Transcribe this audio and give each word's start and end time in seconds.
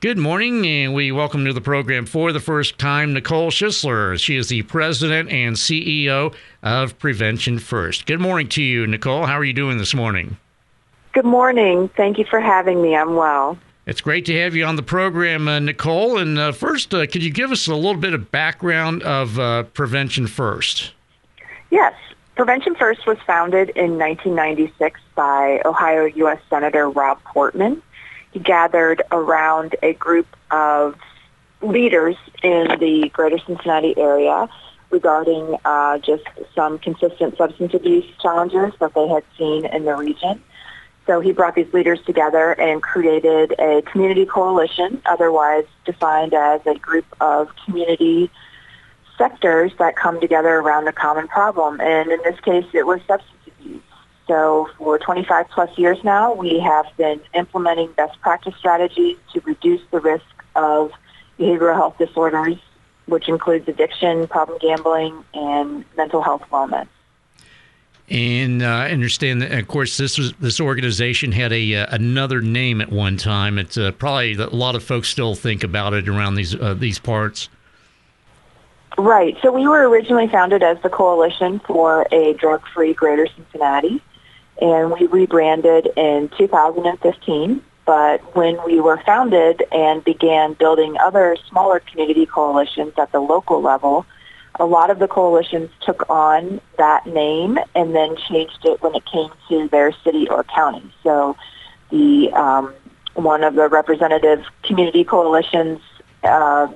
Good 0.00 0.16
morning, 0.16 0.66
and 0.66 0.94
we 0.94 1.12
welcome 1.12 1.44
to 1.44 1.52
the 1.52 1.60
program 1.60 2.06
for 2.06 2.32
the 2.32 2.40
first 2.40 2.78
time 2.78 3.12
Nicole 3.12 3.50
Schisler. 3.50 4.18
She 4.18 4.36
is 4.36 4.48
the 4.48 4.62
president 4.62 5.28
and 5.28 5.56
CEO 5.56 6.34
of 6.62 6.98
Prevention 6.98 7.58
First. 7.58 8.06
Good 8.06 8.18
morning 8.18 8.48
to 8.48 8.62
you, 8.62 8.86
Nicole. 8.86 9.26
How 9.26 9.34
are 9.34 9.44
you 9.44 9.52
doing 9.52 9.76
this 9.76 9.92
morning? 9.92 10.38
Good 11.12 11.26
morning. 11.26 11.90
Thank 11.98 12.16
you 12.16 12.24
for 12.24 12.40
having 12.40 12.80
me. 12.80 12.96
I'm 12.96 13.14
well. 13.14 13.58
It's 13.84 14.00
great 14.00 14.24
to 14.24 14.40
have 14.40 14.54
you 14.54 14.64
on 14.64 14.76
the 14.76 14.82
program, 14.82 15.46
uh, 15.46 15.58
Nicole. 15.58 16.16
And 16.16 16.38
uh, 16.38 16.52
first, 16.52 16.94
uh, 16.94 17.06
could 17.06 17.22
you 17.22 17.30
give 17.30 17.52
us 17.52 17.66
a 17.66 17.74
little 17.74 18.00
bit 18.00 18.14
of 18.14 18.30
background 18.30 19.02
of 19.02 19.38
uh, 19.38 19.64
Prevention 19.64 20.26
First? 20.28 20.92
Yes. 21.68 21.92
Prevention 22.36 22.74
First 22.74 23.06
was 23.06 23.18
founded 23.26 23.68
in 23.76 23.98
1996 23.98 24.98
by 25.14 25.60
Ohio 25.66 26.06
U.S. 26.06 26.40
Senator 26.48 26.88
Rob 26.88 27.22
Portman 27.24 27.82
gathered 28.42 29.02
around 29.10 29.76
a 29.82 29.92
group 29.94 30.26
of 30.50 30.96
leaders 31.62 32.16
in 32.42 32.68
the 32.78 33.10
greater 33.12 33.38
Cincinnati 33.38 33.96
area 33.98 34.48
regarding 34.90 35.56
uh, 35.64 35.98
just 35.98 36.24
some 36.54 36.78
consistent 36.78 37.36
substance 37.36 37.74
abuse 37.74 38.04
challenges 38.20 38.72
that 38.80 38.94
they 38.94 39.06
had 39.08 39.22
seen 39.38 39.66
in 39.66 39.84
the 39.84 39.94
region. 39.94 40.42
So 41.06 41.20
he 41.20 41.32
brought 41.32 41.54
these 41.54 41.72
leaders 41.72 42.00
together 42.02 42.52
and 42.52 42.82
created 42.82 43.54
a 43.58 43.82
community 43.82 44.26
coalition, 44.26 45.00
otherwise 45.06 45.64
defined 45.84 46.34
as 46.34 46.60
a 46.66 46.74
group 46.74 47.06
of 47.20 47.48
community 47.64 48.30
sectors 49.16 49.72
that 49.78 49.96
come 49.96 50.20
together 50.20 50.56
around 50.56 50.88
a 50.88 50.92
common 50.92 51.28
problem. 51.28 51.80
And 51.80 52.10
in 52.10 52.20
this 52.22 52.38
case, 52.40 52.66
it 52.72 52.86
was 52.86 53.00
substance 53.06 53.39
so 54.30 54.70
for 54.78 54.96
25 54.96 55.48
plus 55.48 55.76
years 55.76 55.98
now, 56.04 56.32
we 56.32 56.60
have 56.60 56.86
been 56.96 57.20
implementing 57.34 57.90
best 57.96 58.20
practice 58.20 58.54
strategies 58.56 59.16
to 59.32 59.40
reduce 59.40 59.80
the 59.90 59.98
risk 59.98 60.24
of 60.54 60.92
behavioral 61.36 61.74
health 61.74 61.98
disorders, 61.98 62.54
which 63.06 63.28
includes 63.28 63.66
addiction, 63.66 64.28
problem 64.28 64.56
gambling, 64.62 65.24
and 65.34 65.84
mental 65.96 66.22
health 66.22 66.44
wellness. 66.52 66.86
And 68.08 68.62
uh, 68.62 68.66
I 68.66 68.90
understand 68.90 69.42
that, 69.42 69.50
of 69.50 69.66
course, 69.66 69.96
this 69.96 70.16
was, 70.16 70.32
this 70.34 70.60
organization 70.60 71.32
had 71.32 71.52
a 71.52 71.74
uh, 71.74 71.86
another 71.90 72.40
name 72.40 72.80
at 72.80 72.92
one 72.92 73.16
time. 73.16 73.58
It's 73.58 73.76
uh, 73.76 73.90
probably 73.90 74.34
a 74.34 74.46
lot 74.50 74.76
of 74.76 74.84
folks 74.84 75.08
still 75.08 75.34
think 75.34 75.64
about 75.64 75.92
it 75.92 76.08
around 76.08 76.36
these 76.36 76.54
uh, 76.54 76.74
these 76.74 77.00
parts. 77.00 77.48
Right. 78.96 79.36
So 79.42 79.50
we 79.50 79.66
were 79.66 79.88
originally 79.88 80.28
founded 80.28 80.62
as 80.62 80.80
the 80.82 80.88
Coalition 80.88 81.58
for 81.60 82.06
a 82.12 82.34
Drug-Free 82.34 82.94
Greater 82.94 83.26
Cincinnati 83.34 84.00
and 84.60 84.92
we 84.92 85.06
rebranded 85.06 85.88
in 85.96 86.30
2015. 86.36 87.62
But 87.86 88.36
when 88.36 88.62
we 88.64 88.80
were 88.80 88.98
founded 89.04 89.64
and 89.72 90.04
began 90.04 90.52
building 90.52 90.96
other 90.98 91.36
smaller 91.48 91.80
community 91.80 92.26
coalitions 92.26 92.92
at 92.98 93.10
the 93.10 93.20
local 93.20 93.60
level, 93.60 94.06
a 94.60 94.66
lot 94.66 94.90
of 94.90 94.98
the 94.98 95.08
coalitions 95.08 95.70
took 95.80 96.08
on 96.08 96.60
that 96.78 97.06
name 97.06 97.58
and 97.74 97.94
then 97.94 98.16
changed 98.28 98.60
it 98.64 98.82
when 98.82 98.94
it 98.94 99.04
came 99.06 99.30
to 99.48 99.68
their 99.68 99.92
city 100.04 100.28
or 100.28 100.44
county. 100.44 100.92
So 101.02 101.36
the 101.90 102.30
um, 102.32 102.74
one 103.14 103.42
of 103.42 103.54
the 103.54 103.68
representative 103.68 104.44
community 104.62 105.04
coalitions 105.04 105.80
uh, 106.22 106.68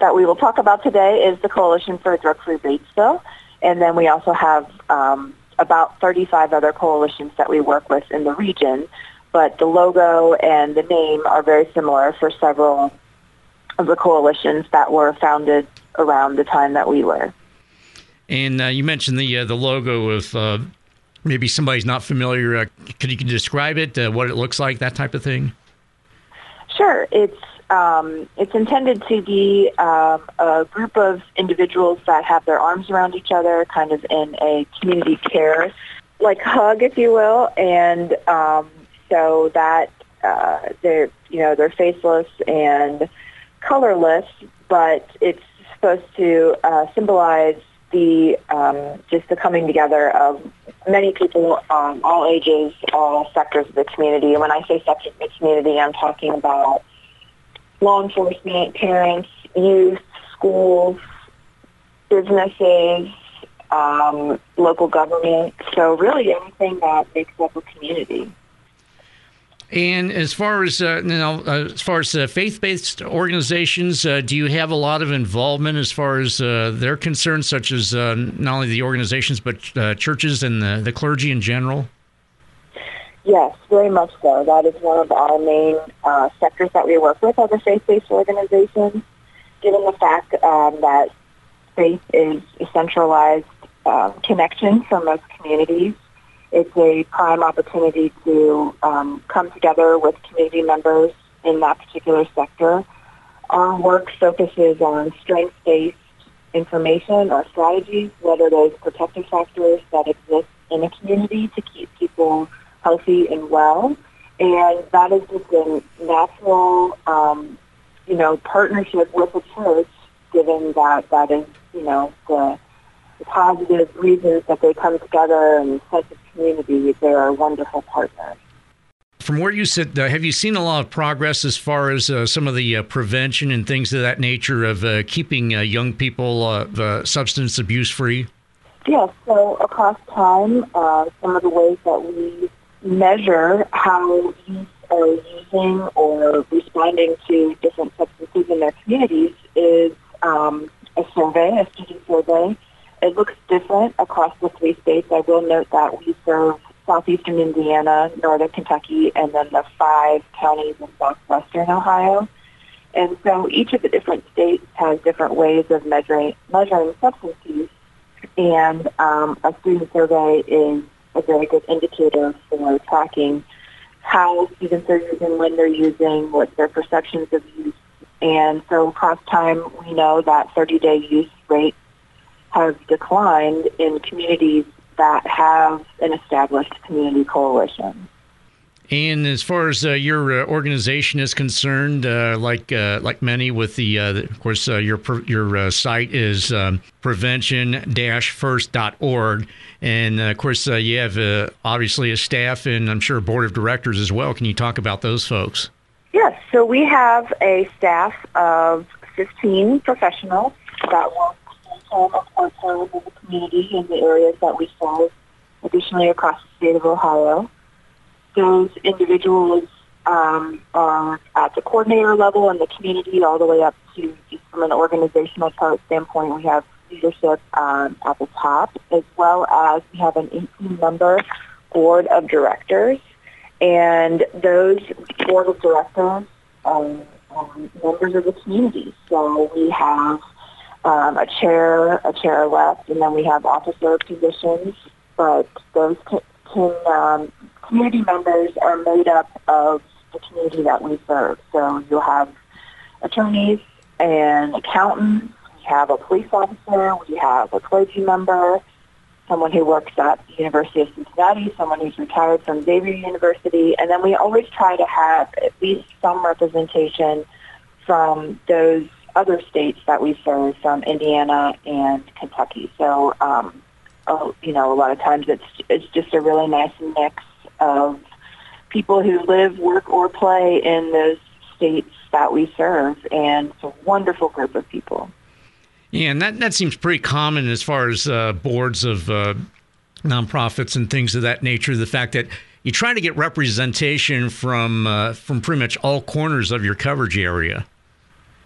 that 0.00 0.14
we 0.14 0.26
will 0.26 0.36
talk 0.36 0.58
about 0.58 0.82
today 0.82 1.24
is 1.24 1.40
the 1.40 1.48
Coalition 1.48 1.98
for 1.98 2.16
Drug-Free 2.16 2.58
Batesville. 2.58 3.20
And 3.62 3.80
then 3.80 3.96
we 3.96 4.08
also 4.08 4.32
have 4.32 4.70
um, 4.90 5.34
about 5.58 5.98
35 6.00 6.52
other 6.52 6.72
coalitions 6.72 7.32
that 7.38 7.48
we 7.48 7.60
work 7.60 7.88
with 7.88 8.04
in 8.10 8.24
the 8.24 8.34
region, 8.34 8.88
but 9.32 9.58
the 9.58 9.66
logo 9.66 10.34
and 10.34 10.74
the 10.74 10.82
name 10.82 11.26
are 11.26 11.42
very 11.42 11.70
similar 11.72 12.14
for 12.18 12.30
several 12.30 12.92
of 13.78 13.86
the 13.86 13.96
coalitions 13.96 14.66
that 14.72 14.92
were 14.92 15.12
founded 15.14 15.66
around 15.98 16.36
the 16.36 16.44
time 16.44 16.72
that 16.74 16.88
we 16.88 17.04
were. 17.04 17.32
And 18.28 18.60
uh, 18.60 18.66
you 18.66 18.82
mentioned 18.82 19.18
the 19.18 19.38
uh, 19.38 19.44
the 19.44 19.54
logo 19.54 20.10
of 20.10 20.34
uh, 20.34 20.58
maybe 21.24 21.46
somebody's 21.48 21.84
not 21.84 22.02
familiar. 22.02 22.56
Uh, 22.56 22.64
could 22.98 23.10
you 23.10 23.16
describe 23.16 23.78
it? 23.78 23.96
Uh, 23.96 24.10
what 24.10 24.28
it 24.30 24.34
looks 24.34 24.58
like? 24.58 24.78
That 24.78 24.94
type 24.94 25.14
of 25.14 25.22
thing. 25.22 25.52
Sure. 26.76 27.06
It's 27.12 27.36
um, 27.70 28.28
it's 28.36 28.54
intended 28.54 29.02
to 29.08 29.22
be 29.22 29.70
um, 29.78 30.22
a 30.38 30.66
group 30.70 30.96
of 30.96 31.22
individuals 31.36 31.98
that 32.06 32.24
have 32.24 32.44
their 32.44 32.60
arms 32.60 32.90
around 32.90 33.14
each 33.14 33.32
other, 33.32 33.64
kind 33.66 33.92
of 33.92 34.04
in 34.08 34.36
a 34.40 34.66
community 34.80 35.16
care, 35.16 35.72
like 36.20 36.40
hug, 36.40 36.82
if 36.82 36.96
you 36.96 37.12
will, 37.12 37.50
and 37.56 38.16
um, 38.28 38.70
so 39.10 39.50
that 39.54 39.90
uh, 40.22 40.60
they're 40.82 41.10
you 41.28 41.40
know 41.40 41.54
they're 41.54 41.70
faceless 41.70 42.28
and 42.46 43.08
colorless, 43.60 44.26
but 44.68 45.08
it's 45.20 45.42
supposed 45.74 46.04
to 46.16 46.56
uh, 46.64 46.86
symbolize 46.94 47.60
the 47.92 48.38
um, 48.50 49.02
just 49.10 49.28
the 49.28 49.36
coming 49.36 49.66
together 49.66 50.10
of 50.16 50.40
many 50.88 51.12
people, 51.12 51.58
um, 51.70 52.00
all 52.04 52.26
ages, 52.26 52.72
all 52.92 53.30
sectors 53.34 53.68
of 53.68 53.74
the 53.74 53.84
community. 53.84 54.32
And 54.32 54.40
when 54.40 54.52
I 54.52 54.62
say 54.68 54.82
sectors 54.84 55.12
of 55.12 55.18
the 55.18 55.28
community, 55.38 55.78
I'm 55.78 55.92
talking 55.92 56.32
about 56.32 56.82
law 57.80 58.02
enforcement, 58.02 58.74
parents, 58.74 59.28
youth, 59.54 60.00
schools, 60.32 60.98
businesses, 62.08 63.08
um, 63.70 64.38
local 64.56 64.88
government. 64.88 65.54
So 65.74 65.96
really 65.96 66.34
anything 66.34 66.78
that 66.80 67.06
makes 67.14 67.32
up 67.40 67.56
a 67.56 67.62
community. 67.62 68.30
And 69.72 70.12
as 70.12 70.32
far 70.32 70.62
as 70.62 70.80
uh, 70.80 71.02
you 71.02 71.08
know, 71.08 71.42
uh, 71.44 71.68
as 71.72 71.82
far 71.82 71.98
as 71.98 72.14
uh, 72.14 72.28
faith-based 72.28 73.02
organizations, 73.02 74.06
uh, 74.06 74.20
do 74.20 74.36
you 74.36 74.46
have 74.46 74.70
a 74.70 74.76
lot 74.76 75.02
of 75.02 75.10
involvement 75.10 75.76
as 75.76 75.90
far 75.90 76.20
as 76.20 76.40
uh, 76.40 76.70
their 76.72 76.96
concerned, 76.96 77.44
such 77.44 77.72
as 77.72 77.92
not 77.92 78.54
only 78.54 78.68
the 78.68 78.82
organizations 78.82 79.40
but 79.40 79.60
churches 79.98 80.44
and 80.44 80.62
the, 80.62 80.80
the 80.84 80.92
clergy 80.92 81.32
in 81.32 81.40
general? 81.40 81.88
Yes, 83.26 83.56
very 83.68 83.90
much 83.90 84.12
so. 84.22 84.44
That 84.44 84.66
is 84.66 84.80
one 84.80 85.00
of 85.00 85.10
our 85.10 85.36
main 85.40 85.76
uh, 86.04 86.28
sectors 86.38 86.70
that 86.74 86.86
we 86.86 86.96
work 86.96 87.20
with 87.20 87.36
as 87.40 87.50
a 87.50 87.58
faith-based 87.58 88.08
organization, 88.08 89.02
given 89.62 89.84
the 89.84 89.94
fact 89.98 90.32
um, 90.44 90.80
that 90.80 91.08
faith 91.74 92.00
is 92.14 92.40
a 92.60 92.66
centralized 92.72 93.44
uh, 93.84 94.10
connection 94.22 94.84
for 94.84 95.02
most 95.02 95.24
communities. 95.36 95.94
It's 96.52 96.70
a 96.76 97.02
prime 97.10 97.42
opportunity 97.42 98.12
to 98.24 98.72
um, 98.84 99.24
come 99.26 99.50
together 99.50 99.98
with 99.98 100.14
community 100.28 100.62
members 100.62 101.10
in 101.42 101.58
that 101.60 101.80
particular 101.80 102.28
sector. 102.32 102.84
Our 103.50 103.80
work 103.80 104.06
focuses 104.20 104.80
on 104.80 105.12
strength-based 105.22 105.96
information 106.54 107.32
or 107.32 107.44
strategies, 107.50 108.12
whether 108.20 108.48
those 108.50 108.72
protective 108.80 109.26
factors 109.26 109.80
that 109.90 110.06
exist 110.06 110.48
in 110.70 110.84
a 110.84 110.90
community 110.90 111.48
to 111.48 111.62
keep 111.62 111.92
people 111.98 112.48
healthy 112.86 113.26
and 113.26 113.50
well. 113.50 113.96
And 114.38 114.84
that 114.92 115.10
is 115.10 115.22
just 115.28 115.50
a 115.52 115.82
natural, 116.00 116.96
um, 117.08 117.58
you 118.06 118.14
know, 118.14 118.36
partnership 118.36 119.12
with 119.12 119.32
the 119.32 119.42
church, 119.54 119.88
given 120.32 120.72
that 120.74 121.10
that 121.10 121.30
is, 121.32 121.46
you 121.74 121.82
know, 121.82 122.12
the, 122.28 122.56
the 123.18 123.24
positive 123.24 123.88
reasons 123.96 124.44
that 124.46 124.60
they 124.60 124.72
come 124.74 125.00
together 125.00 125.56
and 125.56 125.80
such 125.90 126.04
a 126.12 126.16
community. 126.32 126.92
They're 127.00 127.26
a 127.26 127.32
wonderful 127.32 127.82
partners. 127.82 128.36
From 129.18 129.40
where 129.40 129.50
you 129.50 129.64
sit, 129.64 129.98
uh, 129.98 130.06
have 130.08 130.22
you 130.22 130.30
seen 130.30 130.54
a 130.54 130.62
lot 130.62 130.84
of 130.84 130.90
progress 130.90 131.44
as 131.44 131.56
far 131.56 131.90
as 131.90 132.08
uh, 132.08 132.26
some 132.26 132.46
of 132.46 132.54
the 132.54 132.76
uh, 132.76 132.82
prevention 132.84 133.50
and 133.50 133.66
things 133.66 133.92
of 133.92 134.02
that 134.02 134.20
nature 134.20 134.64
of 134.64 134.84
uh, 134.84 135.02
keeping 135.08 135.52
uh, 135.56 135.62
young 135.62 135.92
people 135.92 136.44
uh, 136.44 137.04
substance 137.04 137.58
abuse 137.58 137.90
free? 137.90 138.28
Yes. 138.86 139.08
So 139.24 139.56
across 139.56 139.98
time, 140.14 140.64
some 141.20 141.34
of 141.34 141.42
the 141.42 141.48
ways 141.48 141.78
that 141.84 142.00
we 142.04 142.48
measure 142.86 143.66
how 143.72 144.34
youth 144.46 144.68
are 144.90 145.06
using 145.06 145.82
or 145.94 146.46
responding 146.50 147.16
to 147.26 147.54
different 147.60 147.92
substances 147.96 148.48
in 148.48 148.60
their 148.60 148.72
communities 148.82 149.34
is 149.54 149.92
um, 150.22 150.70
a 150.96 151.04
survey, 151.14 151.58
a 151.58 151.68
student 151.72 152.06
survey. 152.06 152.56
It 153.02 153.16
looks 153.16 153.34
different 153.48 153.94
across 153.98 154.34
the 154.40 154.48
three 154.50 154.74
states. 154.82 155.08
I 155.10 155.20
will 155.20 155.42
note 155.42 155.68
that 155.70 155.98
we 155.98 156.14
serve 156.24 156.56
southeastern 156.86 157.38
Indiana, 157.38 158.10
northern 158.22 158.48
Kentucky, 158.48 159.12
and 159.14 159.32
then 159.32 159.48
the 159.50 159.64
five 159.78 160.22
counties 160.40 160.76
in 160.80 160.88
southwestern 160.98 161.68
Ohio. 161.68 162.28
And 162.94 163.16
so 163.22 163.48
each 163.50 163.72
of 163.74 163.82
the 163.82 163.88
different 163.88 164.24
states 164.32 164.64
has 164.74 164.98
different 165.00 165.34
ways 165.34 165.66
of 165.70 165.84
measuring 165.84 166.34
measuring 166.50 166.94
substance 167.00 167.36
use. 167.44 167.68
And 168.38 168.88
um, 168.98 169.38
a 169.44 169.54
student 169.60 169.92
survey 169.92 170.42
is 170.46 170.82
very 171.26 171.46
good 171.46 171.64
indicator 171.68 172.34
for 172.48 172.78
tracking 172.80 173.44
how 174.02 174.48
students 174.56 174.88
are 174.88 174.98
using, 174.98 175.38
when 175.38 175.56
they're 175.56 175.66
using, 175.66 176.30
what 176.30 176.54
their 176.56 176.68
perceptions 176.68 177.28
of 177.32 177.42
use. 177.56 177.74
And 178.22 178.62
so 178.68 178.88
across 178.88 179.18
time, 179.30 179.62
we 179.84 179.92
know 179.92 180.22
that 180.22 180.48
30-day 180.54 181.06
use 181.10 181.30
rates 181.48 181.76
have 182.50 182.78
declined 182.86 183.68
in 183.78 183.98
communities 184.00 184.64
that 184.96 185.26
have 185.26 185.84
an 186.00 186.12
established 186.14 186.72
community 186.84 187.24
coalition. 187.24 188.08
And 188.90 189.26
as 189.26 189.42
far 189.42 189.68
as 189.68 189.84
uh, 189.84 189.90
your 189.92 190.42
uh, 190.42 190.46
organization 190.46 191.18
is 191.18 191.34
concerned, 191.34 192.06
uh, 192.06 192.36
like 192.38 192.70
uh, 192.70 193.00
like 193.02 193.20
many, 193.20 193.50
with 193.50 193.74
the, 193.74 193.98
uh, 193.98 194.14
of 194.14 194.38
course, 194.40 194.68
uh, 194.68 194.76
your 194.76 195.00
your 195.26 195.72
site 195.72 196.14
is 196.14 196.52
um, 196.52 196.80
prevention-first.org, 197.00 199.48
and 199.82 200.20
of 200.20 200.38
course, 200.38 200.68
you 200.68 200.98
have 200.98 201.50
obviously 201.64 202.12
a 202.12 202.16
staff 202.16 202.66
and 202.66 202.88
I'm 202.88 203.00
sure 203.00 203.16
a 203.16 203.22
board 203.22 203.44
of 203.44 203.52
directors 203.52 203.98
as 203.98 204.12
well. 204.12 204.32
Can 204.34 204.46
you 204.46 204.54
talk 204.54 204.78
about 204.78 205.02
those 205.02 205.26
folks? 205.26 205.70
Yes. 206.12 206.40
So 206.52 206.64
we 206.64 206.84
have 206.84 207.32
a 207.42 207.68
staff 207.78 208.14
of 208.36 208.86
15 209.16 209.80
professionals 209.80 210.52
that 210.90 211.10
work 211.16 211.34
full-time 211.90 212.82
in 212.82 212.90
the 213.04 213.10
community 213.20 213.68
in 213.72 213.86
the 213.88 214.00
areas 214.02 214.36
that 214.40 214.56
we 214.58 214.70
serve. 214.80 215.10
Additionally, 215.64 216.08
across 216.08 216.40
the 216.40 216.48
state 216.58 216.76
of 216.76 216.84
Ohio 216.84 217.50
those 218.36 218.70
individuals 218.84 219.64
um, 220.06 220.62
are 220.74 221.20
at 221.34 221.54
the 221.54 221.62
coordinator 221.62 222.14
level 222.14 222.48
in 222.50 222.58
the 222.58 222.66
community 222.68 223.22
all 223.24 223.38
the 223.38 223.46
way 223.46 223.62
up 223.62 223.74
to 223.96 224.16
from 224.50 224.62
an 224.62 224.72
organizational 224.72 225.50
chart 225.50 225.80
standpoint, 225.86 226.34
we 226.34 226.42
have 226.44 226.64
leadership 226.90 227.40
um, 227.54 227.96
at 228.06 228.18
the 228.18 228.28
top 228.40 228.70
as 228.90 229.02
well 229.16 229.46
as 229.46 229.82
we 229.92 229.98
have 229.98 230.16
an 230.16 230.28
18-member 230.28 231.20
board 231.72 232.06
of 232.06 232.28
directors. 232.28 232.98
And 233.60 234.24
those 234.34 234.80
board 235.26 235.48
of 235.48 235.60
directors 235.60 236.24
are 236.64 236.96
um, 237.36 237.70
members 237.82 238.14
of 238.14 238.24
the 238.24 238.32
community. 238.42 238.94
So 239.08 239.50
we 239.54 239.70
have 239.70 240.20
um, 240.84 241.18
a 241.18 241.26
chair, 241.40 241.94
a 241.96 242.12
chair-elect, 242.12 242.88
and 242.88 243.02
then 243.02 243.12
we 243.12 243.24
have 243.24 243.44
officer 243.44 243.98
positions. 243.98 244.74
But 245.16 245.48
those 245.74 245.96
can, 246.06 246.20
can 246.52 246.74
um, 246.86 247.32
community 247.68 248.02
members 248.02 248.50
are 248.62 248.76
made 248.78 249.08
up 249.08 249.28
of 249.48 249.82
the 250.12 250.18
community 250.20 250.62
that 250.62 250.82
we 250.82 250.98
serve. 251.06 251.38
So 251.52 251.84
you'll 251.90 252.00
have 252.00 252.32
attorneys 253.02 253.60
and 253.98 254.54
accountants. 254.54 255.32
We 255.56 255.62
have 255.64 255.90
a 255.90 255.96
police 255.96 256.28
officer. 256.32 256.96
We 257.08 257.16
have 257.16 257.52
a 257.52 257.60
clergy 257.60 258.00
member, 258.00 258.60
someone 259.28 259.52
who 259.52 259.64
works 259.64 259.92
at 259.98 260.24
the 260.28 260.34
University 260.34 260.82
of 260.82 260.88
Cincinnati, 260.94 261.52
someone 261.56 261.80
who's 261.80 261.98
retired 261.98 262.42
from 262.42 262.62
Xavier 262.62 262.94
University, 262.94 263.76
and 263.78 263.90
then 263.90 264.02
we 264.02 264.14
always 264.14 264.48
try 264.48 264.76
to 264.76 264.86
have 264.86 265.32
at 265.44 265.52
least 265.60 265.88
some 266.00 266.24
representation 266.24 267.24
from 267.84 268.38
those 268.48 268.86
other 269.14 269.40
states 269.48 269.80
that 269.86 270.02
we 270.02 270.18
serve, 270.24 270.56
from 270.58 270.82
Indiana 270.84 271.54
and 271.64 272.04
Kentucky. 272.16 272.70
So, 272.76 273.14
um, 273.20 273.62
oh, 274.06 274.34
you 274.42 274.52
know, 274.52 274.72
a 274.72 274.76
lot 274.76 274.90
of 274.90 275.00
times 275.00 275.26
it's 275.28 275.44
it's 275.68 275.86
just 275.92 276.12
a 276.12 276.20
really 276.20 276.48
nice 276.48 276.72
mix 276.80 277.22
of 277.60 278.00
people 278.68 279.02
who 279.02 279.22
live, 279.24 279.58
work, 279.58 279.88
or 279.88 280.08
play 280.08 280.60
in 280.62 280.92
those 280.92 281.18
states 281.56 281.90
that 282.12 282.32
we 282.32 282.52
serve, 282.56 282.96
and 283.10 283.50
it's 283.50 283.62
a 283.62 283.72
wonderful 283.84 284.28
group 284.28 284.54
of 284.54 284.68
people. 284.68 285.10
Yeah, 285.90 286.10
and 286.10 286.20
that, 286.20 286.38
that 286.40 286.54
seems 286.54 286.76
pretty 286.76 286.98
common 286.98 287.48
as 287.48 287.62
far 287.62 287.88
as 287.88 288.06
uh, 288.06 288.32
boards 288.32 288.84
of 288.84 289.08
uh, 289.08 289.34
nonprofits 290.02 290.76
and 290.76 290.90
things 290.90 291.14
of 291.14 291.22
that 291.22 291.42
nature. 291.42 291.76
The 291.76 291.86
fact 291.86 292.12
that 292.12 292.26
you 292.62 292.72
try 292.72 292.94
to 292.94 293.00
get 293.00 293.16
representation 293.16 294.28
from 294.28 294.86
uh, 294.86 295.12
from 295.12 295.40
pretty 295.40 295.60
much 295.60 295.76
all 295.78 296.02
corners 296.02 296.50
of 296.50 296.64
your 296.64 296.74
coverage 296.74 297.16
area. 297.16 297.66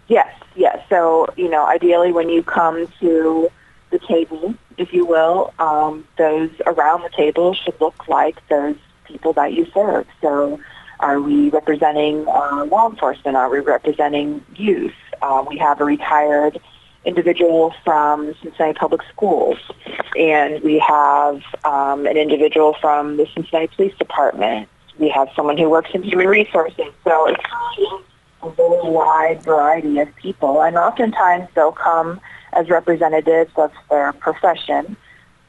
Yes, 0.07 0.33
yes. 0.55 0.79
So 0.89 1.27
you 1.35 1.49
know, 1.49 1.65
ideally, 1.65 2.11
when 2.11 2.29
you 2.29 2.43
come 2.43 2.87
to 2.99 3.51
the 3.89 3.99
table, 3.99 4.53
if 4.77 4.93
you 4.93 5.05
will, 5.05 5.53
um, 5.59 6.07
those 6.17 6.51
around 6.65 7.01
the 7.01 7.09
table 7.09 7.53
should 7.53 7.79
look 7.81 8.07
like 8.07 8.47
those 8.47 8.77
people 9.11 9.33
that 9.33 9.53
you 9.53 9.67
serve. 9.73 10.07
So 10.21 10.59
are 10.99 11.19
we 11.19 11.49
representing 11.49 12.27
uh, 12.27 12.65
law 12.65 12.89
enforcement? 12.89 13.35
Are 13.35 13.49
we 13.49 13.59
representing 13.59 14.43
youth? 14.55 14.93
Uh, 15.21 15.43
we 15.47 15.57
have 15.57 15.81
a 15.81 15.85
retired 15.85 16.59
individual 17.05 17.73
from 17.83 18.33
Cincinnati 18.41 18.77
Public 18.77 19.01
Schools, 19.11 19.57
and 20.15 20.61
we 20.63 20.77
have 20.79 21.41
um, 21.63 22.05
an 22.05 22.17
individual 22.17 22.75
from 22.79 23.17
the 23.17 23.27
Cincinnati 23.33 23.67
Police 23.75 23.97
Department. 23.97 24.69
We 24.99 25.09
have 25.09 25.29
someone 25.35 25.57
who 25.57 25.69
works 25.69 25.89
in 25.93 26.03
human 26.03 26.27
resources. 26.27 26.85
So 27.03 27.27
it's 27.27 27.43
a 28.43 28.49
very 28.51 28.89
wide 28.89 29.41
variety 29.43 29.99
of 29.99 30.15
people, 30.15 30.61
and 30.61 30.77
oftentimes 30.77 31.47
they'll 31.55 31.71
come 31.71 32.21
as 32.53 32.69
representatives 32.69 33.51
of 33.55 33.71
their 33.89 34.13
profession 34.13 34.95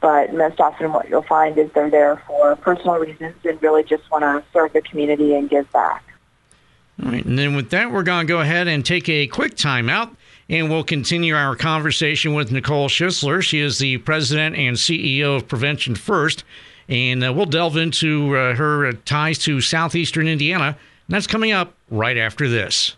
but 0.03 0.33
most 0.33 0.59
often 0.59 0.91
what 0.91 1.07
you'll 1.07 1.23
find 1.23 1.57
is 1.57 1.71
they're 1.71 1.89
there 1.89 2.21
for 2.27 2.57
personal 2.57 2.95
reasons 2.95 3.33
and 3.45 3.59
really 3.63 3.83
just 3.83 4.03
want 4.11 4.21
to 4.21 4.43
serve 4.51 4.73
the 4.73 4.81
community 4.81 5.33
and 5.33 5.49
give 5.49 5.71
back. 5.71 6.03
All 7.01 7.09
right, 7.09 7.25
and 7.25 7.39
then 7.39 7.55
with 7.55 7.69
that, 7.69 7.89
we're 7.89 8.03
going 8.03 8.27
to 8.27 8.31
go 8.31 8.41
ahead 8.41 8.67
and 8.67 8.85
take 8.85 9.07
a 9.07 9.27
quick 9.27 9.55
timeout, 9.55 10.13
and 10.49 10.69
we'll 10.69 10.83
continue 10.83 11.33
our 11.35 11.55
conversation 11.55 12.33
with 12.33 12.51
Nicole 12.51 12.89
Schisler. 12.89 13.41
She 13.41 13.61
is 13.61 13.79
the 13.79 13.97
president 13.99 14.57
and 14.57 14.75
CEO 14.75 15.37
of 15.37 15.47
Prevention 15.47 15.95
First, 15.95 16.43
and 16.89 17.23
uh, 17.23 17.31
we'll 17.31 17.45
delve 17.45 17.77
into 17.77 18.35
uh, 18.35 18.55
her 18.55 18.91
ties 18.91 19.39
to 19.39 19.61
southeastern 19.61 20.27
Indiana. 20.27 20.77
And 21.07 21.15
that's 21.15 21.27
coming 21.27 21.53
up 21.53 21.73
right 21.89 22.17
after 22.17 22.49
this. 22.49 22.97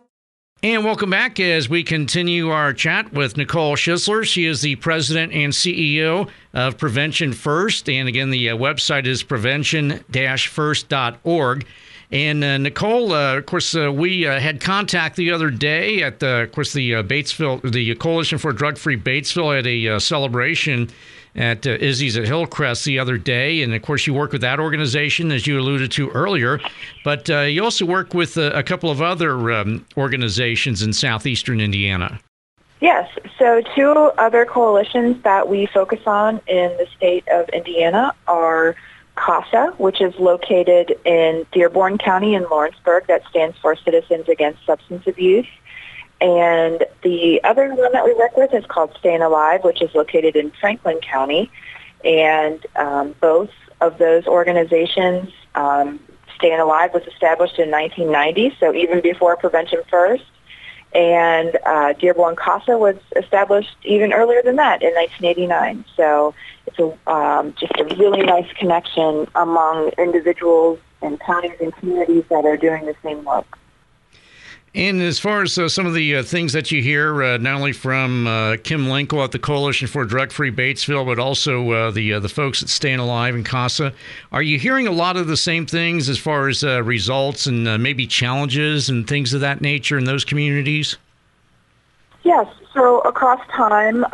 And 0.63 0.85
welcome 0.85 1.09
back 1.09 1.39
as 1.39 1.69
we 1.69 1.81
continue 1.81 2.49
our 2.49 2.71
chat 2.71 3.11
with 3.11 3.35
Nicole 3.35 3.75
Schisler. 3.75 4.23
She 4.23 4.45
is 4.45 4.61
the 4.61 4.75
president 4.75 5.33
and 5.33 5.51
CEO 5.51 6.29
of 6.53 6.77
Prevention 6.77 7.33
First. 7.33 7.89
And 7.89 8.07
again, 8.07 8.29
the 8.29 8.51
uh, 8.51 8.57
website 8.57 9.07
is 9.07 9.23
prevention 9.23 10.05
first.org. 10.45 11.65
And 12.11 12.43
uh, 12.43 12.57
Nicole, 12.57 13.13
uh, 13.13 13.37
of 13.37 13.45
course, 13.45 13.73
uh, 13.73 13.91
we 13.91 14.27
uh, 14.27 14.39
had 14.39 14.59
contact 14.59 15.15
the 15.15 15.31
other 15.31 15.49
day 15.49 16.03
at, 16.03 16.19
the, 16.19 16.41
of 16.41 16.51
course, 16.51 16.73
the 16.73 16.95
uh, 16.95 17.03
Batesville, 17.03 17.71
the 17.71 17.95
Coalition 17.95 18.37
for 18.37 18.51
Drug 18.51 18.77
Free 18.77 18.97
Batesville 18.97 19.57
at 19.57 19.65
a 19.65 19.99
celebration 19.99 20.89
at 21.35 21.65
uh, 21.65 21.71
Izzy's 21.79 22.17
at 22.17 22.25
Hillcrest 22.25 22.85
the 22.85 22.99
other 22.99 23.17
day. 23.17 23.61
And 23.61 23.73
of 23.73 23.81
course, 23.81 24.05
you 24.05 24.13
work 24.13 24.31
with 24.31 24.41
that 24.41 24.59
organization, 24.59 25.31
as 25.31 25.47
you 25.47 25.59
alluded 25.59 25.91
to 25.93 26.09
earlier. 26.09 26.59
But 27.03 27.29
uh, 27.29 27.41
you 27.41 27.63
also 27.63 27.85
work 27.85 28.13
with 28.13 28.37
a, 28.37 28.51
a 28.57 28.63
couple 28.63 28.89
of 28.89 29.01
other 29.01 29.51
um, 29.51 29.85
organizations 29.97 30.81
in 30.81 30.93
southeastern 30.93 31.61
Indiana. 31.61 32.19
Yes. 32.81 33.09
So, 33.37 33.61
two 33.75 33.91
other 34.17 34.43
coalitions 34.45 35.21
that 35.23 35.47
we 35.47 35.67
focus 35.67 35.99
on 36.07 36.41
in 36.47 36.75
the 36.77 36.87
state 36.95 37.27
of 37.27 37.47
Indiana 37.49 38.13
are 38.27 38.75
CASA, 39.15 39.73
which 39.77 40.01
is 40.01 40.13
located 40.17 40.97
in 41.05 41.45
Dearborn 41.51 41.97
County 41.97 42.33
in 42.33 42.43
Lawrenceburg. 42.43 43.07
That 43.07 43.23
stands 43.29 43.57
for 43.57 43.75
Citizens 43.75 44.29
Against 44.29 44.65
Substance 44.65 45.05
Abuse. 45.07 45.47
And 46.21 46.85
the 47.01 47.41
other 47.43 47.73
one 47.73 47.91
that 47.93 48.05
we 48.05 48.13
work 48.13 48.37
with 48.37 48.53
is 48.53 48.65
called 48.65 48.95
Staying 48.99 49.21
Alive, 49.23 49.63
which 49.63 49.81
is 49.81 49.93
located 49.95 50.35
in 50.35 50.51
Franklin 50.51 50.99
County. 51.01 51.51
And 52.05 52.65
um, 52.75 53.15
both 53.19 53.49
of 53.81 53.97
those 53.97 54.27
organizations, 54.27 55.31
um, 55.55 55.99
Staying 56.35 56.59
Alive 56.59 56.91
was 56.93 57.03
established 57.03 57.59
in 57.59 57.69
1990, 57.69 58.55
so 58.59 58.73
even 58.73 59.01
before 59.01 59.35
Prevention 59.35 59.79
First. 59.89 60.23
And 60.93 61.57
uh, 61.65 61.93
Dearborn 61.93 62.35
CASA 62.35 62.77
was 62.77 62.97
established 63.15 63.75
even 63.83 64.11
earlier 64.11 64.41
than 64.41 64.57
that 64.57 64.81
in 64.81 64.93
1989. 64.93 65.85
So 65.95 66.33
it's 66.67 66.79
a, 66.79 67.11
um, 67.11 67.53
just 67.59 67.73
a 67.79 67.85
really 67.95 68.23
nice 68.23 68.51
connection 68.53 69.27
among 69.35 69.91
individuals 69.97 70.79
and 71.01 71.19
counties 71.19 71.55
and 71.61 71.73
communities 71.75 72.25
that 72.29 72.45
are 72.45 72.57
doing 72.57 72.85
the 72.85 72.95
same 73.03 73.23
work. 73.23 73.57
And 74.73 75.01
as 75.01 75.19
far 75.19 75.41
as 75.41 75.57
uh, 75.57 75.67
some 75.67 75.85
of 75.85 75.93
the 75.93 76.15
uh, 76.15 76.23
things 76.23 76.53
that 76.53 76.71
you 76.71 76.81
hear, 76.81 77.21
uh, 77.21 77.37
not 77.37 77.55
only 77.55 77.73
from 77.73 78.25
uh, 78.25 78.55
Kim 78.63 78.85
Linkle 78.85 79.21
at 79.21 79.33
the 79.33 79.39
Coalition 79.39 79.89
for 79.89 80.05
Drug 80.05 80.31
Free 80.31 80.51
Batesville, 80.51 81.05
but 81.05 81.19
also 81.19 81.69
uh, 81.71 81.91
the 81.91 82.13
uh, 82.13 82.19
the 82.21 82.29
folks 82.29 82.63
at 82.63 82.69
Staying 82.69 82.99
Alive 82.99 83.35
and 83.35 83.45
CASA, 83.45 83.91
are 84.31 84.41
you 84.41 84.57
hearing 84.57 84.87
a 84.87 84.91
lot 84.91 85.17
of 85.17 85.27
the 85.27 85.35
same 85.35 85.65
things 85.65 86.07
as 86.07 86.17
far 86.17 86.47
as 86.47 86.63
results 86.63 87.47
and 87.47 87.83
maybe 87.83 88.07
challenges 88.07 88.87
and 88.87 89.07
things 89.07 89.33
of 89.33 89.41
that 89.41 89.59
nature 89.59 89.97
in 89.97 90.05
those 90.05 90.23
communities? 90.23 90.95
Yes. 92.23 92.47
So 92.73 92.99
across 93.01 93.45
time, 93.47 94.05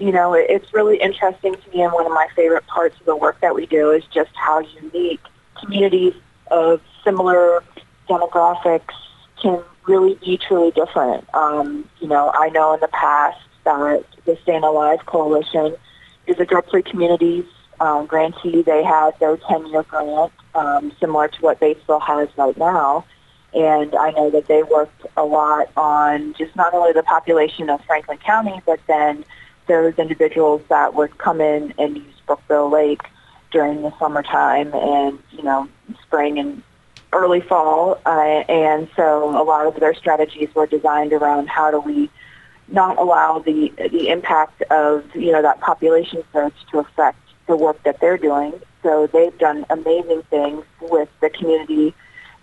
you 0.00 0.12
know, 0.12 0.32
it's 0.32 0.72
really 0.72 0.96
interesting 0.96 1.54
to 1.56 1.70
me, 1.70 1.82
and 1.82 1.92
one 1.92 2.06
of 2.06 2.12
my 2.12 2.28
favorite 2.34 2.66
parts 2.68 2.98
of 2.98 3.04
the 3.04 3.16
work 3.16 3.38
that 3.40 3.54
we 3.54 3.66
do 3.66 3.90
is 3.90 4.02
just 4.14 4.30
how 4.34 4.60
unique 4.60 5.20
communities 5.60 6.14
of 6.50 6.80
similar 7.04 7.62
demographics 8.08 8.94
can 9.42 9.62
really 9.86 10.14
be 10.14 10.36
truly 10.36 10.70
different. 10.72 11.26
Um, 11.34 11.88
you 12.00 12.08
know, 12.08 12.30
I 12.34 12.48
know 12.50 12.74
in 12.74 12.80
the 12.80 12.88
past 12.88 13.38
that 13.64 14.04
the 14.24 14.36
Staying 14.42 14.64
Alive 14.64 15.04
Coalition 15.06 15.76
is 16.26 16.38
a 16.38 16.44
drug-free 16.44 16.82
communities 16.82 17.44
um, 17.80 18.06
grantee. 18.06 18.62
They 18.62 18.82
had 18.82 19.18
their 19.20 19.36
10-year 19.36 19.84
grant, 19.84 20.32
um, 20.54 20.92
similar 21.00 21.28
to 21.28 21.40
what 21.40 21.60
Batesville 21.60 22.02
has 22.02 22.28
right 22.36 22.56
now. 22.56 23.04
And 23.54 23.94
I 23.94 24.10
know 24.10 24.30
that 24.30 24.46
they 24.46 24.62
worked 24.62 25.06
a 25.16 25.24
lot 25.24 25.70
on 25.76 26.34
just 26.34 26.54
not 26.56 26.74
only 26.74 26.92
the 26.92 27.02
population 27.02 27.70
of 27.70 27.82
Franklin 27.84 28.18
County, 28.18 28.60
but 28.66 28.80
then 28.86 29.24
those 29.66 29.94
individuals 29.98 30.62
that 30.68 30.94
would 30.94 31.16
come 31.18 31.40
in 31.40 31.72
and 31.78 31.96
use 31.96 32.14
Brookville 32.26 32.70
Lake 32.70 33.02
during 33.52 33.82
the 33.82 33.96
summertime 33.98 34.74
and, 34.74 35.18
you 35.30 35.42
know, 35.42 35.68
spring 36.02 36.38
and 36.38 36.62
early 37.16 37.40
fall. 37.40 38.00
Uh, 38.06 38.44
and 38.48 38.88
so 38.96 39.30
a 39.40 39.44
lot 39.44 39.66
of 39.66 39.78
their 39.80 39.94
strategies 39.94 40.48
were 40.54 40.66
designed 40.66 41.12
around 41.12 41.48
how 41.48 41.70
do 41.70 41.80
we 41.80 42.10
not 42.68 42.98
allow 42.98 43.38
the 43.38 43.72
the 43.92 44.08
impact 44.08 44.62
of 44.70 45.04
you 45.14 45.30
know 45.32 45.42
that 45.42 45.60
population 45.60 46.22
surge 46.32 46.54
to 46.70 46.80
affect 46.80 47.18
the 47.46 47.56
work 47.56 47.82
that 47.84 48.00
they're 48.00 48.18
doing. 48.18 48.52
So 48.82 49.06
they've 49.06 49.36
done 49.38 49.64
amazing 49.70 50.22
things 50.30 50.64
with 50.80 51.08
the 51.20 51.30
community 51.30 51.94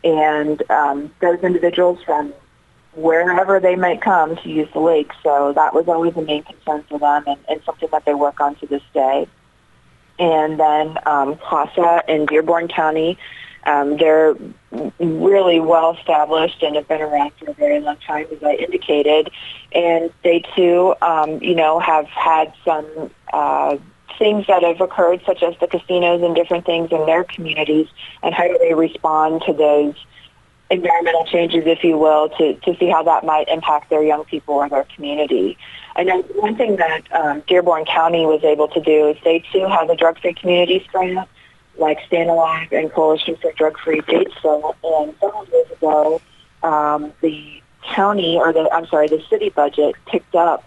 and 0.03 0.69
um, 0.69 1.13
those 1.21 1.39
individuals 1.39 1.99
from 2.03 2.33
wherever 2.95 3.59
they 3.59 3.75
might 3.75 4.01
come 4.01 4.35
to 4.37 4.49
use 4.49 4.67
the 4.73 4.79
lake. 4.79 5.11
So 5.23 5.53
that 5.53 5.73
was 5.73 5.87
always 5.87 6.15
a 6.15 6.21
main 6.21 6.43
concern 6.43 6.83
for 6.89 6.99
them 6.99 7.23
and, 7.27 7.39
and 7.49 7.61
something 7.65 7.89
that 7.91 8.05
they 8.05 8.13
work 8.13 8.39
on 8.39 8.55
to 8.55 8.67
this 8.67 8.83
day. 8.93 9.27
And 10.19 10.59
then 10.59 10.97
um, 11.05 11.37
CASA 11.37 12.03
in 12.07 12.25
Dearborn 12.27 12.67
County, 12.67 13.17
um, 13.65 13.97
they're 13.97 14.35
really 14.99 15.59
well 15.59 15.95
established 15.95 16.61
and 16.63 16.75
have 16.75 16.87
been 16.87 17.01
around 17.01 17.31
for 17.39 17.51
a 17.51 17.53
very 17.53 17.79
long 17.79 17.97
time, 17.97 18.27
as 18.31 18.43
I 18.43 18.53
indicated. 18.55 19.29
And 19.73 20.11
they 20.23 20.43
too, 20.55 20.95
um, 21.01 21.41
you 21.41 21.55
know, 21.55 21.79
have 21.79 22.07
had 22.07 22.53
some 22.65 23.11
uh, 23.31 23.77
things 24.19 24.45
that 24.47 24.63
have 24.63 24.81
occurred, 24.81 25.21
such 25.25 25.43
as 25.43 25.55
the 25.59 25.67
casinos 25.67 26.21
and 26.21 26.35
different 26.35 26.65
things 26.65 26.91
in 26.91 27.05
their 27.05 27.23
communities, 27.23 27.87
and 28.21 28.33
how 28.33 28.47
do 28.47 28.57
they 28.59 28.73
respond 28.73 29.43
to 29.45 29.53
those 29.53 29.95
environmental 30.69 31.25
changes, 31.25 31.63
if 31.65 31.83
you 31.83 31.97
will, 31.97 32.29
to, 32.29 32.55
to 32.55 32.75
see 32.77 32.89
how 32.89 33.03
that 33.03 33.23
might 33.23 33.47
impact 33.47 33.89
their 33.89 34.03
young 34.03 34.25
people 34.25 34.55
or 34.55 34.67
their 34.69 34.85
community. 34.95 35.57
I 35.95 36.03
know 36.03 36.21
one 36.21 36.55
thing 36.55 36.77
that 36.77 37.01
um, 37.13 37.43
Dearborn 37.47 37.85
County 37.85 38.25
was 38.25 38.43
able 38.43 38.67
to 38.69 38.81
do 38.81 39.09
is 39.09 39.17
they 39.23 39.43
too 39.51 39.67
have 39.67 39.89
a 39.89 39.95
drug-free 39.95 40.33
communities 40.33 40.81
grant, 40.91 41.29
like 41.77 41.99
Staying 42.07 42.29
Alive 42.29 42.71
and 42.71 42.91
Coalition 42.91 43.35
for 43.41 43.51
Drug-Free 43.53 44.01
Batesville. 44.01 44.75
And 44.83 45.15
several 45.19 45.45
years 45.47 45.71
ago, 45.71 46.21
um, 46.61 47.13
the 47.21 47.61
county, 47.83 48.37
or 48.37 48.53
the 48.53 48.69
I'm 48.71 48.87
sorry, 48.87 49.07
the 49.07 49.23
city 49.29 49.49
budget 49.49 49.95
picked 50.07 50.35
up 50.35 50.63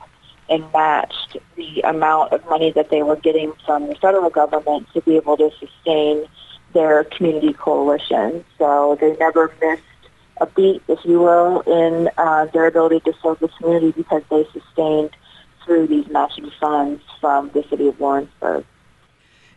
and 0.49 0.65
matched 0.73 1.37
the 1.57 1.81
amount 1.83 2.33
of 2.33 2.45
money 2.47 2.71
that 2.73 2.91
they 2.91 3.03
were 3.03 3.17
getting 3.17 3.53
from 3.65 3.89
the 3.89 3.95
federal 3.97 4.31
government 4.31 4.87
to 4.95 5.01
be 5.03 5.17
able 5.17 5.37
to 5.37 5.51
sustain 5.59 6.25
their 6.73 7.05
community 7.05 7.53
coalition. 7.53 8.45
So 8.59 8.97
they 9.01 9.17
never 9.17 9.53
missed 9.61 9.83
a 10.41 10.47
beat, 10.47 10.83
if 10.89 10.99
you 11.05 11.21
will, 11.21 11.61
in 11.63 12.11
uh, 12.19 12.47
their 12.47 12.67
ability 12.67 13.01
to 13.01 13.15
serve 13.23 13.39
the 13.41 13.49
community 13.49 13.93
because 13.93 14.23
they 14.31 14.47
sustained 14.53 15.11
through 15.65 15.87
these 15.89 16.07
matching 16.09 16.51
funds 16.61 17.03
from 17.21 17.51
the 17.55 17.65
city 17.69 17.89
of 17.89 17.99
Lawrenceburg. 17.99 18.65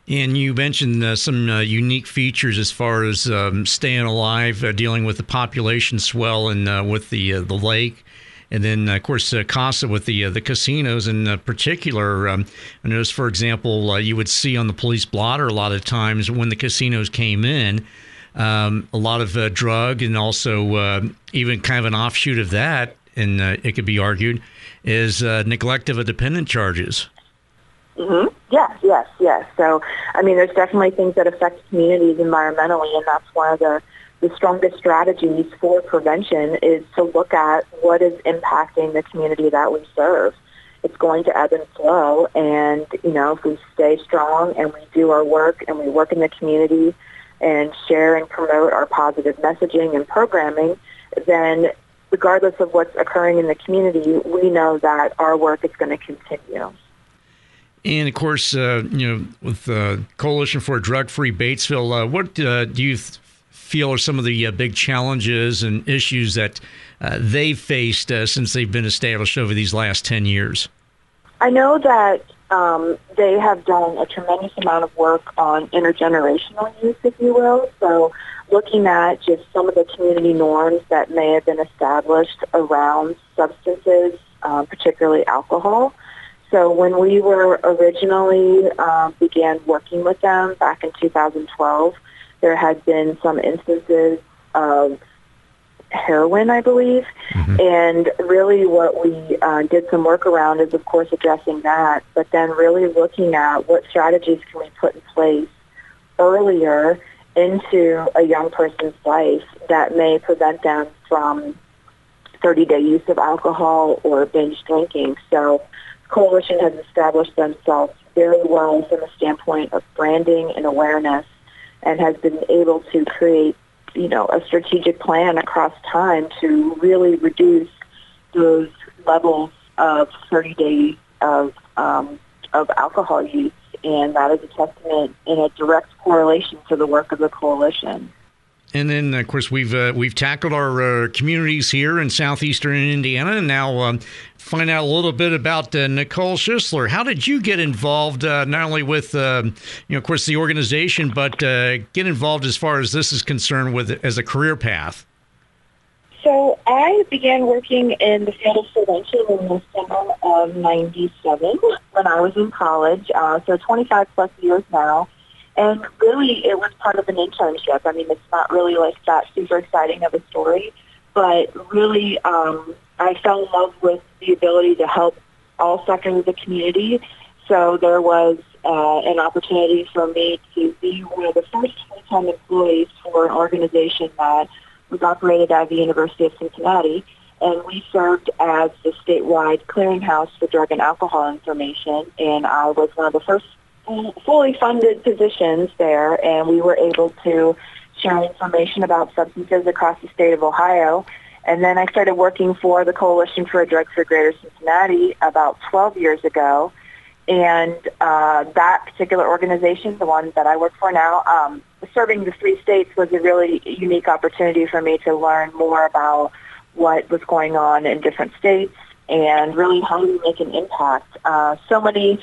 And 0.09 0.35
you 0.35 0.55
mentioned 0.55 1.03
uh, 1.03 1.15
some 1.15 1.47
uh, 1.51 1.59
unique 1.59 2.07
features 2.07 2.57
as 2.57 2.71
far 2.71 3.03
as 3.03 3.29
um, 3.29 3.67
staying 3.67 4.07
alive, 4.07 4.63
uh, 4.63 4.71
dealing 4.71 5.05
with 5.05 5.17
the 5.17 5.23
population 5.23 5.99
swell 5.99 6.49
and 6.49 6.67
uh, 6.67 6.83
with 6.85 7.11
the 7.11 7.35
uh, 7.35 7.41
the 7.41 7.53
lake. 7.53 8.03
And 8.49 8.63
then, 8.63 8.89
of 8.89 9.03
course, 9.03 9.31
uh, 9.31 9.43
Casa 9.43 9.87
with 9.87 10.05
the 10.05 10.23
the 10.29 10.41
casinos 10.41 11.07
in 11.07 11.37
particular. 11.45 12.27
Um, 12.27 12.47
I 12.83 12.87
noticed, 12.87 13.13
for 13.13 13.27
example, 13.27 13.99
you 13.99 14.15
would 14.15 14.29
see 14.29 14.57
on 14.57 14.65
the 14.65 14.73
police 14.73 15.05
blotter 15.05 15.45
a 15.45 15.53
lot 15.53 15.71
of 15.71 15.85
times 15.85 16.31
when 16.31 16.49
the 16.49 16.55
casinos 16.55 17.09
came 17.09 17.45
in, 17.45 17.85
um, 18.33 18.87
a 18.91 18.97
lot 18.97 19.21
of 19.21 19.53
drug 19.53 20.01
and 20.01 20.17
also 20.17 21.11
even 21.33 21.61
kind 21.61 21.77
of 21.77 21.85
an 21.85 21.93
offshoot 21.93 22.39
of 22.39 22.49
that, 22.49 22.95
and 23.15 23.39
it 23.39 23.73
could 23.73 23.85
be 23.85 23.99
argued, 23.99 24.41
is 24.83 25.21
neglect 25.21 25.87
of 25.89 25.99
a 25.99 26.03
dependent 26.03 26.47
charges. 26.47 27.07
Mm-hmm. 27.99 28.33
Yes, 28.49 28.71
yes, 28.81 29.07
yes. 29.19 29.45
So, 29.57 29.81
I 30.15 30.21
mean, 30.21 30.37
there's 30.37 30.55
definitely 30.55 30.91
things 30.91 31.15
that 31.15 31.27
affect 31.27 31.67
communities 31.69 32.17
environmentally, 32.17 32.95
and 32.95 33.05
that's 33.05 33.25
one 33.33 33.53
of 33.53 33.59
the 33.59 33.81
the 34.21 34.29
strongest 34.35 34.77
strategies 34.77 35.45
for 35.61 35.81
prevention 35.81 36.57
is 36.61 36.83
to 36.95 37.03
look 37.03 37.33
at 37.33 37.63
what 37.81 38.01
is 38.01 38.13
impacting 38.23 38.91
the 38.91 39.01
community 39.03 39.49
that 39.49 39.71
we 39.71 39.79
serve. 39.95 40.33
It's 40.83 40.95
going 40.97 41.23
to 41.25 41.37
ebb 41.37 41.53
and 41.53 41.65
flow, 41.75 42.27
and 42.35 42.85
you 43.03 43.11
know, 43.11 43.35
if 43.35 43.43
we 43.43 43.57
stay 43.73 43.97
strong 44.03 44.55
and 44.57 44.73
we 44.73 44.79
do 44.93 45.09
our 45.11 45.23
work 45.23 45.63
and 45.67 45.77
we 45.77 45.89
work 45.89 46.11
in 46.11 46.19
the 46.19 46.29
community 46.29 46.93
and 47.41 47.71
share 47.87 48.15
and 48.15 48.29
promote 48.29 48.73
our 48.73 48.85
positive 48.85 49.37
messaging 49.37 49.95
and 49.95 50.07
programming, 50.07 50.77
then 51.25 51.67
regardless 52.11 52.55
of 52.59 52.73
what's 52.73 52.95
occurring 52.95 53.39
in 53.39 53.47
the 53.47 53.55
community, 53.55 54.19
we 54.25 54.49
know 54.49 54.77
that 54.79 55.13
our 55.19 55.37
work 55.37 55.63
is 55.63 55.71
going 55.77 55.97
to 55.97 55.97
continue. 55.97 56.73
And 57.86 58.07
of 58.07 58.13
course, 58.13 58.55
uh, 58.55 58.83
you 58.89 59.07
know, 59.07 59.25
with 59.41 59.65
the 59.65 60.03
Coalition 60.17 60.59
for 60.59 60.75
a 60.75 60.81
Drug-Free 60.81 61.31
Batesville, 61.31 62.03
uh, 62.03 62.07
what 62.07 62.39
uh, 62.39 62.65
do 62.65 62.83
you 62.83 62.98
th- 62.98 63.19
feel 63.50 63.93
are 63.93 63.98
some 63.98 64.19
of 64.19 64.25
the 64.25 64.48
uh, 64.48 64.51
big 64.51 64.75
challenges 64.75 65.63
and 65.63 65.88
issues 65.88 66.33
that 66.33 66.59
uh, 67.01 67.17
they've 67.19 67.59
faced 67.59 68.12
uh, 68.12 68.25
since 68.25 68.53
they've 68.53 68.71
been 68.71 68.86
established 68.86 69.38
over 69.38 69.53
these 69.53 69.74
last 69.74 70.03
10 70.05 70.25
years? 70.25 70.67
I 71.39 71.50
know 71.50 71.77
that 71.77 72.24
um, 72.51 72.98
they 73.15 73.39
have 73.39 73.63
done 73.65 73.98
a 73.98 74.05
tremendous 74.05 74.51
amount 74.57 74.83
of 74.83 74.95
work 74.98 75.21
on 75.38 75.67
intergenerational 75.67 76.74
use, 76.83 76.95
if 77.03 77.13
you 77.19 77.33
will. 77.33 77.69
So 77.79 78.12
looking 78.51 78.88
at 78.88 79.21
just 79.21 79.43
some 79.53 79.69
of 79.69 79.75
the 79.75 79.86
community 79.95 80.33
norms 80.33 80.81
that 80.89 81.12
may 81.12 81.33
have 81.33 81.45
been 81.45 81.59
established 81.59 82.43
around 82.53 83.15
substances, 83.36 84.19
um, 84.43 84.65
particularly 84.65 85.25
alcohol. 85.27 85.93
So 86.51 86.71
when 86.71 86.99
we 86.99 87.21
were 87.21 87.59
originally 87.63 88.71
um, 88.71 89.13
began 89.19 89.59
working 89.65 90.03
with 90.03 90.19
them 90.21 90.55
back 90.59 90.83
in 90.83 90.91
2012, 90.99 91.93
there 92.41 92.55
had 92.55 92.83
been 92.85 93.17
some 93.21 93.37
instances 93.39 94.19
of 94.55 94.99
heroin, 95.91 96.49
I 96.49 96.61
believe. 96.61 97.05
Mm-hmm. 97.31 97.59
And 97.59 98.29
really 98.29 98.65
what 98.65 99.03
we 99.03 99.37
uh, 99.41 99.63
did 99.63 99.85
some 99.91 100.03
work 100.03 100.25
around 100.25 100.59
is, 100.59 100.73
of 100.73 100.85
course, 100.85 101.09
addressing 101.11 101.61
that, 101.61 102.03
but 102.15 102.29
then 102.31 102.49
really 102.51 102.87
looking 102.87 103.35
at 103.35 103.67
what 103.67 103.83
strategies 103.89 104.39
can 104.51 104.61
we 104.61 104.69
put 104.79 104.95
in 104.95 105.01
place 105.13 105.49
earlier 106.17 106.99
into 107.35 108.07
a 108.15 108.23
young 108.23 108.49
person's 108.49 108.95
life 109.05 109.43
that 109.69 109.95
may 109.95 110.19
prevent 110.19 110.61
them 110.63 110.87
from 111.07 111.57
30-day 112.43 112.79
use 112.79 113.07
of 113.07 113.17
alcohol 113.17 113.99
or 114.03 114.25
binge 114.25 114.63
drinking. 114.65 115.15
So 115.29 115.61
Coalition 116.09 116.59
has 116.59 116.73
established 116.85 117.35
themselves 117.35 117.93
very 118.15 118.41
well 118.43 118.81
from 118.83 118.99
the 118.99 119.09
standpoint 119.15 119.71
of 119.73 119.83
branding 119.95 120.51
and 120.55 120.65
awareness 120.65 121.25
and 121.83 121.99
has 121.99 122.17
been 122.17 122.43
able 122.49 122.81
to 122.91 123.05
create, 123.05 123.55
you 123.95 124.09
know, 124.09 124.25
a 124.27 124.43
strategic 124.45 124.99
plan 124.99 125.37
across 125.37 125.73
time 125.91 126.27
to 126.41 126.75
really 126.75 127.15
reduce 127.15 127.69
those 128.33 128.69
levels 129.05 129.51
of 129.77 130.09
30 130.29 130.53
days 130.55 130.95
of 131.21 131.53
um, 131.77 132.19
of 132.53 132.69
alcohol 132.77 133.21
use, 133.21 133.51
and 133.83 134.15
that 134.15 134.31
is 134.31 134.39
a 134.43 134.47
testament 134.47 135.15
in 135.25 135.39
a 135.39 135.49
direct 135.49 135.95
correlation 135.99 136.57
to 136.67 136.75
the 136.75 136.87
work 136.87 137.11
of 137.11 137.19
the 137.19 137.29
coalition. 137.29 138.11
And 138.73 138.89
then, 138.89 139.13
of 139.15 139.27
course, 139.27 139.49
we've 139.49 139.73
uh, 139.73 139.93
we've 139.95 140.13
tackled 140.13 140.53
our 140.53 141.05
uh, 141.05 141.07
communities 141.11 141.71
here 141.71 141.99
in 141.99 142.09
southeastern 142.11 142.75
Indiana, 142.75 143.38
and 143.38 143.47
now 143.47 143.79
um, 143.79 143.99
find 144.38 144.69
out 144.69 144.83
a 144.83 144.88
little 144.88 145.11
bit 145.11 145.33
about 145.33 145.73
uh, 145.73 145.88
Nicole 145.88 146.38
Schisler. 146.38 146.88
How 146.88 147.03
did 147.03 147.25
you 147.25 147.41
get 147.41 147.59
involved, 147.59 148.23
uh, 148.23 148.45
not 148.45 148.63
only 148.63 148.83
with 148.83 149.15
uh, 149.15 149.41
you 149.45 149.53
know, 149.89 149.97
of 149.97 150.03
course, 150.03 150.27
the 150.27 150.35
organization, 150.35 151.09
but 151.09 151.41
uh, 151.41 151.79
get 151.93 152.05
involved 152.05 152.45
as 152.45 152.55
far 152.55 152.79
as 152.79 152.91
this 152.91 153.11
is 153.11 153.23
concerned 153.23 153.73
with 153.73 153.99
as 154.05 154.19
a 154.19 154.23
career 154.23 154.55
path? 154.55 155.03
So 156.23 156.59
I 156.67 157.05
began 157.09 157.47
working 157.47 157.91
in 157.93 158.25
the 158.25 158.33
field 158.33 158.57
of 158.57 158.65
prevention 158.71 159.25
in 159.29 159.47
the 159.47 159.61
summer 159.73 160.13
of 160.21 160.55
'97 160.55 161.57
when 161.93 162.05
I 162.05 162.21
was 162.21 162.38
in 162.38 162.51
college. 162.51 163.09
so 163.47 163.57
25 163.57 164.07
plus 164.13 164.29
years 164.41 164.63
now. 164.71 165.07
And 165.59 165.85
really, 165.99 166.45
it 166.45 166.57
was 166.57 166.71
part 166.79 166.95
of 166.95 167.09
an 167.09 167.17
internship. 167.17 167.81
I 167.83 167.91
mean, 167.91 168.09
it's 168.09 168.31
not 168.31 168.49
really 168.49 168.77
like 168.77 168.95
that 169.05 169.25
super 169.35 169.57
exciting 169.57 170.05
of 170.05 170.13
a 170.13 170.21
story, 170.29 170.71
but 171.13 171.53
really, 171.73 172.17
um, 172.19 172.73
I 172.97 173.15
fell 173.15 173.45
in 173.45 173.51
love 173.51 173.73
with 173.81 174.01
the 174.21 174.31
ability 174.31 174.75
to 174.75 174.87
help 174.87 175.17
all 175.59 175.85
sectors 175.85 176.15
of 176.19 176.25
the 176.25 176.33
community. 176.33 177.01
So 177.49 177.75
there 177.75 178.01
was 178.01 178.37
uh, 178.63 178.99
an 178.99 179.19
opportunity 179.19 179.85
for 179.93 180.07
me 180.07 180.39
to 180.55 180.73
be 180.79 181.01
one 181.01 181.25
of 181.25 181.33
the 181.33 181.43
first 181.51 181.75
full-time 181.89 182.29
employees 182.29 182.87
for 183.03 183.25
an 183.25 183.33
organization 183.33 184.09
that 184.17 184.47
was 184.89 185.03
operated 185.03 185.51
out 185.51 185.63
of 185.63 185.69
the 185.69 185.75
University 185.75 186.23
of 186.25 186.33
Cincinnati, 186.39 187.03
and 187.41 187.65
we 187.65 187.83
served 187.91 188.29
as 188.39 188.71
the 188.83 188.93
statewide 189.05 189.65
clearinghouse 189.65 190.29
for 190.39 190.47
drug 190.47 190.71
and 190.71 190.79
alcohol 190.79 191.29
information, 191.29 192.09
and 192.17 192.47
I 192.47 192.71
was 192.71 192.89
one 192.95 193.07
of 193.07 193.13
the 193.13 193.19
first 193.19 193.45
fully 194.25 194.53
funded 194.60 195.03
positions 195.03 195.69
there, 195.77 196.24
and 196.24 196.48
we 196.48 196.62
were 196.62 196.77
able 196.77 197.10
to 197.24 197.55
share 197.98 198.24
information 198.24 198.84
about 198.84 199.13
substances 199.15 199.67
across 199.67 200.00
the 200.01 200.08
state 200.10 200.34
of 200.34 200.43
Ohio. 200.43 201.05
And 201.46 201.63
then 201.63 201.77
I 201.77 201.86
started 201.88 202.15
working 202.15 202.53
for 202.53 202.86
the 202.86 202.93
Coalition 202.93 203.46
for 203.46 203.62
a 203.62 203.67
Drug-Free 203.67 204.03
Greater 204.05 204.38
Cincinnati 204.41 205.15
about 205.22 205.58
12 205.69 205.98
years 205.98 206.24
ago. 206.24 206.72
And 207.27 207.75
uh, 208.01 208.43
that 208.55 208.86
particular 208.86 209.27
organization, 209.27 209.98
the 209.98 210.05
one 210.05 210.31
that 210.36 210.48
I 210.48 210.58
work 210.58 210.74
for 210.79 210.91
now, 210.91 211.24
um, 211.24 211.62
serving 211.93 212.25
the 212.25 212.31
three 212.31 212.60
states 212.62 212.89
was 212.96 213.12
a 213.12 213.19
really 213.19 213.62
unique 213.65 214.08
opportunity 214.08 214.65
for 214.65 214.81
me 214.81 214.98
to 215.00 215.15
learn 215.15 215.53
more 215.53 215.86
about 215.86 216.31
what 216.74 217.10
was 217.10 217.22
going 217.22 217.55
on 217.55 217.86
in 217.86 218.01
different 218.01 218.31
states 218.38 218.75
and 219.08 219.55
really 219.55 219.81
how 219.81 220.03
to 220.03 220.22
make 220.24 220.39
an 220.39 220.53
impact. 220.53 221.17
Uh, 221.25 221.55
so 221.67 221.81
many 221.81 222.19